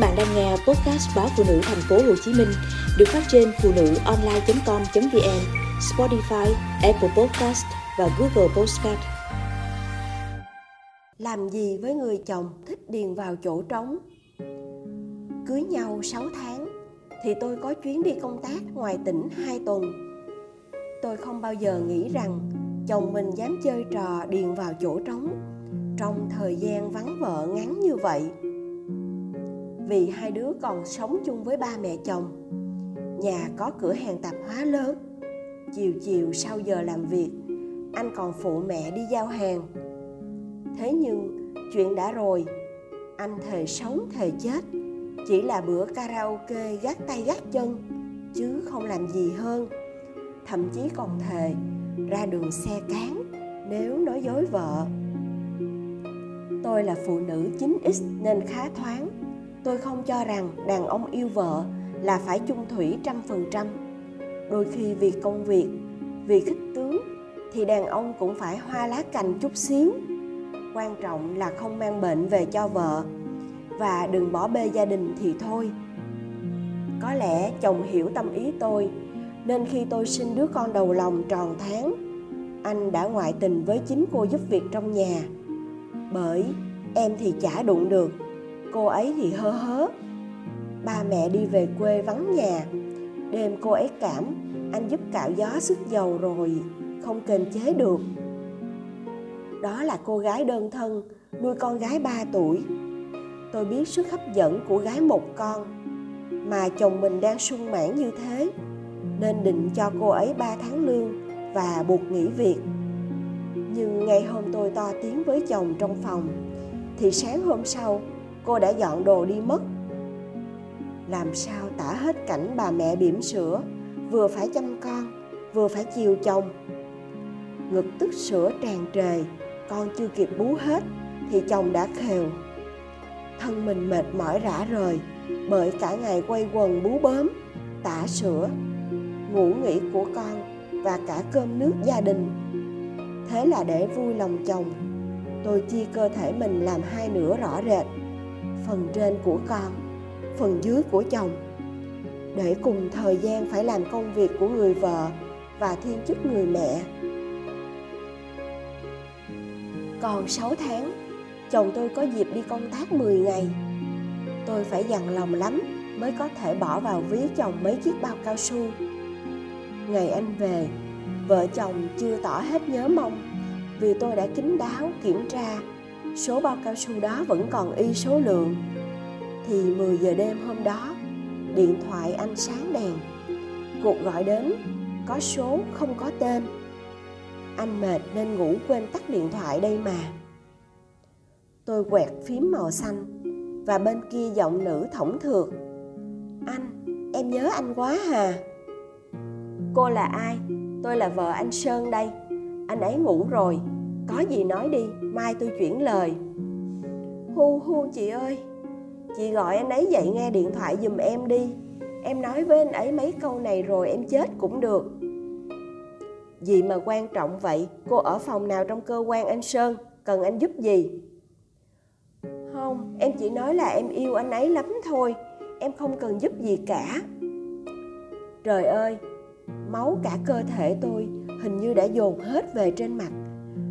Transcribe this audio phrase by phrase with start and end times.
[0.00, 2.48] bạn đang nghe podcast báo phụ nữ thành phố Hồ Chí Minh
[2.98, 5.40] được phát trên phụ nữ online.com.vn,
[5.80, 6.46] Spotify,
[6.82, 7.64] Apple Podcast
[7.98, 9.00] và Google Podcast.
[11.18, 13.98] Làm gì với người chồng thích điền vào chỗ trống?
[15.46, 16.68] Cưới nhau 6 tháng
[17.24, 19.82] thì tôi có chuyến đi công tác ngoài tỉnh 2 tuần.
[21.02, 22.50] Tôi không bao giờ nghĩ rằng
[22.88, 25.28] chồng mình dám chơi trò điền vào chỗ trống
[25.98, 28.30] trong thời gian vắng vợ ngắn như vậy
[29.90, 32.24] vì hai đứa còn sống chung với ba mẹ chồng.
[33.20, 34.96] Nhà có cửa hàng tạp hóa lớn.
[35.74, 37.30] Chiều chiều sau giờ làm việc,
[37.92, 39.62] anh còn phụ mẹ đi giao hàng.
[40.78, 42.44] Thế nhưng, chuyện đã rồi.
[43.16, 44.64] Anh thề sống thề chết.
[45.28, 47.78] Chỉ là bữa karaoke gác tay gác chân,
[48.34, 49.68] chứ không làm gì hơn.
[50.46, 51.54] Thậm chí còn thề,
[52.08, 53.22] ra đường xe cán,
[53.70, 54.86] nếu nói dối vợ.
[56.62, 59.19] Tôi là phụ nữ 9X nên khá thoáng
[59.64, 61.64] tôi không cho rằng đàn ông yêu vợ
[62.02, 63.66] là phải chung thủy trăm phần trăm.
[64.50, 65.66] Đôi khi vì công việc,
[66.26, 67.00] vì khích tướng
[67.52, 69.92] thì đàn ông cũng phải hoa lá cành chút xíu.
[70.74, 73.04] Quan trọng là không mang bệnh về cho vợ
[73.78, 75.70] và đừng bỏ bê gia đình thì thôi.
[77.02, 78.90] Có lẽ chồng hiểu tâm ý tôi,
[79.44, 81.94] nên khi tôi sinh đứa con đầu lòng tròn tháng,
[82.62, 85.22] anh đã ngoại tình với chính cô giúp việc trong nhà.
[86.12, 86.44] Bởi
[86.94, 88.10] em thì chả đụng được
[88.72, 89.86] cô ấy thì hơ hớ.
[90.84, 92.64] Ba mẹ đi về quê vắng nhà.
[93.30, 94.24] Đêm cô ấy cảm,
[94.72, 96.52] anh giúp cạo gió sức dầu rồi,
[97.02, 98.00] không kềm chế được.
[99.62, 101.02] Đó là cô gái đơn thân,
[101.42, 102.60] nuôi con gái 3 tuổi.
[103.52, 105.66] Tôi biết sức hấp dẫn của gái một con,
[106.50, 108.50] mà chồng mình đang sung mãn như thế,
[109.20, 111.10] nên định cho cô ấy 3 tháng lương
[111.54, 112.56] và buộc nghỉ việc.
[113.54, 116.28] Nhưng ngày hôm tôi to tiếng với chồng trong phòng,
[116.98, 118.00] thì sáng hôm sau
[118.50, 119.60] cô đã dọn đồ đi mất.
[121.08, 123.60] Làm sao tả hết cảnh bà mẹ bỉm sữa,
[124.10, 126.50] vừa phải chăm con, vừa phải chiều chồng.
[127.72, 129.24] Ngực tức sữa tràn trề,
[129.68, 130.82] con chưa kịp bú hết
[131.30, 132.24] thì chồng đã khều.
[133.40, 135.00] Thân mình mệt mỏi rã rời
[135.50, 137.28] bởi cả ngày quay quần bú bớm,
[137.82, 138.48] tả sữa,
[139.32, 142.28] ngủ nghỉ của con và cả cơm nước gia đình.
[143.28, 144.64] Thế là để vui lòng chồng.
[145.44, 147.86] Tôi chia cơ thể mình làm hai nửa rõ rệt
[148.70, 149.72] phần trên của con,
[150.38, 151.30] phần dưới của chồng.
[152.36, 155.08] Để cùng thời gian phải làm công việc của người vợ
[155.58, 156.82] và thiên chức người mẹ.
[160.00, 160.92] Còn 6 tháng,
[161.50, 163.48] chồng tôi có dịp đi công tác 10 ngày.
[164.46, 165.60] Tôi phải dằn lòng lắm
[165.98, 168.66] mới có thể bỏ vào ví chồng mấy chiếc bao cao su.
[169.88, 170.68] Ngày anh về,
[171.28, 173.22] vợ chồng chưa tỏ hết nhớ mong
[173.80, 175.58] vì tôi đã kín đáo kiểm tra
[176.16, 178.56] số bao cao su đó vẫn còn y số lượng.
[179.46, 180.94] Thì 10 giờ đêm hôm đó,
[181.54, 182.92] điện thoại anh sáng đèn.
[183.82, 184.52] Cuộc gọi đến,
[185.06, 186.42] có số không có tên.
[187.56, 190.12] Anh mệt nên ngủ quên tắt điện thoại đây mà.
[191.64, 193.04] Tôi quẹt phím màu xanh,
[193.66, 195.46] và bên kia giọng nữ thổng thượt
[196.46, 196.84] anh,
[197.14, 198.38] em nhớ anh quá hà.
[199.74, 200.38] Cô là ai?
[200.82, 202.10] Tôi là vợ anh sơn đây.
[202.68, 203.58] Anh ấy ngủ rồi
[204.08, 206.12] có gì nói đi mai tôi chuyển lời.
[207.34, 208.38] Hu hu chị ơi.
[209.16, 211.54] Chị gọi anh ấy dậy nghe điện thoại giùm em đi.
[212.04, 214.84] Em nói với anh ấy mấy câu này rồi em chết cũng được.
[216.40, 217.68] Gì mà quan trọng vậy?
[217.88, 219.76] Cô ở phòng nào trong cơ quan anh sơn?
[220.04, 220.90] Cần anh giúp gì?
[222.52, 222.96] Không.
[222.98, 225.14] Em chỉ nói là em yêu anh ấy lắm thôi.
[225.60, 227.00] Em không cần giúp gì cả.
[228.44, 228.96] Trời ơi
[229.72, 231.08] máu cả cơ thể tôi
[231.42, 233.10] hình như đã dồn hết về trên mặt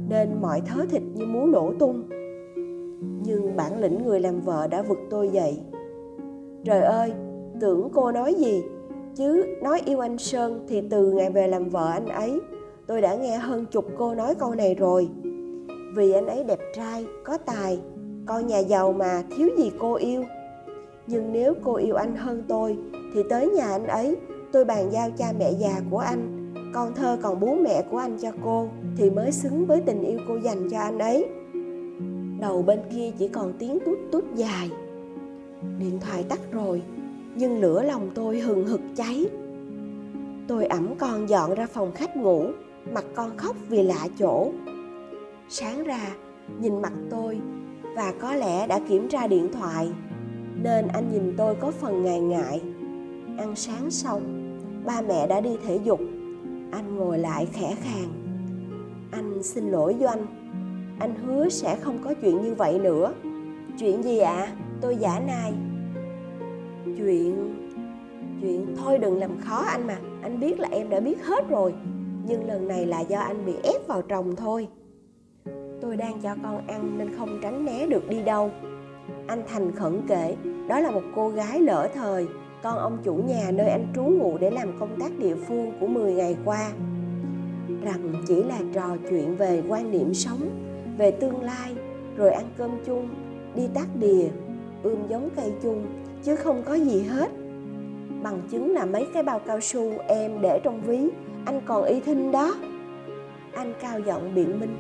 [0.09, 2.03] nên mọi thớ thịt như muốn nổ tung.
[3.23, 5.59] Nhưng bản lĩnh người làm vợ đã vực tôi dậy.
[6.63, 7.11] Trời ơi,
[7.61, 8.63] tưởng cô nói gì,
[9.15, 12.39] chứ nói yêu anh sơn thì từ ngày về làm vợ anh ấy,
[12.87, 15.09] tôi đã nghe hơn chục cô nói câu này rồi.
[15.95, 17.79] Vì anh ấy đẹp trai, có tài
[18.25, 20.23] con nhà giàu mà thiếu gì cô yêu.
[21.07, 22.77] Nhưng nếu cô yêu anh hơn tôi,
[23.13, 24.15] thì tới nhà anh ấy,
[24.51, 26.38] tôi bàn giao cha mẹ già của anh
[26.73, 28.67] con thơ còn bố mẹ của anh cho cô
[28.97, 31.25] thì mới xứng với tình yêu cô dành cho anh ấy.
[32.39, 34.69] Đầu bên kia chỉ còn tiếng tút tút dài.
[35.79, 36.81] Điện thoại tắt rồi,
[37.35, 39.25] nhưng lửa lòng tôi hừng hực cháy.
[40.47, 42.45] Tôi ẩm con dọn ra phòng khách ngủ,
[42.93, 44.51] mặt con khóc vì lạ chỗ.
[45.49, 46.15] Sáng ra,
[46.59, 47.39] nhìn mặt tôi,
[47.95, 49.91] và có lẽ đã kiểm tra điện thoại,
[50.63, 52.61] nên anh nhìn tôi có phần ngại ngại.
[53.37, 54.21] Ăn sáng xong,
[54.85, 55.99] ba mẹ đã đi thể dục
[56.71, 58.09] anh ngồi lại khẽ khàng.
[59.11, 60.25] Anh xin lỗi doanh
[60.99, 61.15] anh.
[61.15, 63.13] Hứa sẽ không có chuyện như vậy nữa.
[63.79, 64.35] Chuyện gì ạ?
[64.35, 64.55] À?
[64.81, 65.53] tôi giả nai.
[66.85, 67.55] Chuyện
[68.41, 69.97] chuyện thôi đừng làm khó anh mà.
[70.21, 71.73] Anh biết là em đã biết hết rồi.
[72.27, 74.67] Nhưng lần này là do anh bị ép vào trồng thôi.
[75.81, 78.51] Tôi đang cho con ăn nên không tránh né được đi đâu.
[79.27, 80.35] Anh thành khẩn kể,
[80.67, 82.27] đó là một cô gái lỡ thời
[82.63, 85.87] con ông chủ nhà nơi anh trú ngụ để làm công tác địa phương của
[85.87, 86.71] 10 ngày qua.
[87.83, 90.49] Rằng chỉ là trò chuyện về quan niệm sống,
[90.97, 91.75] về tương lai,
[92.17, 93.09] rồi ăn cơm chung,
[93.55, 94.27] đi tác đìa
[94.83, 95.85] ươm giống cây chung,
[96.23, 97.31] chứ không có gì hết.
[98.23, 101.09] Bằng chứng là mấy cái bao cao su em để trong ví,
[101.45, 102.55] anh còn y thinh đó.
[103.53, 104.77] Anh cao giọng biện minh.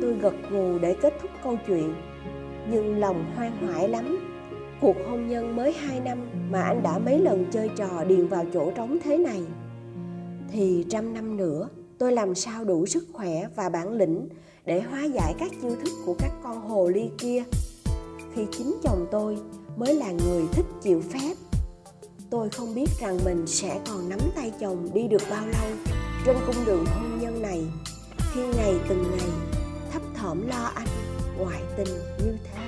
[0.00, 1.94] Tôi gật gù để kết thúc câu chuyện,
[2.70, 4.18] nhưng lòng hoang hoại lắm
[4.80, 6.18] cuộc hôn nhân mới hai năm
[6.50, 9.42] mà anh đã mấy lần chơi trò điền vào chỗ trống thế này.
[10.52, 14.28] Thì trăm năm nữa, tôi làm sao đủ sức khỏe và bản lĩnh
[14.64, 17.42] để hóa giải các chiêu thức của các con hồ ly kia.
[18.34, 19.38] Khi chính chồng tôi
[19.76, 21.34] mới là người thích chịu phép,
[22.30, 25.76] tôi không biết rằng mình sẽ còn nắm tay chồng đi được bao lâu
[26.26, 27.62] trên cung đường hôn nhân này.
[28.32, 29.28] Khi ngày từng ngày,
[29.92, 30.88] thấp thỏm lo anh,
[31.38, 32.67] ngoại tình như thế.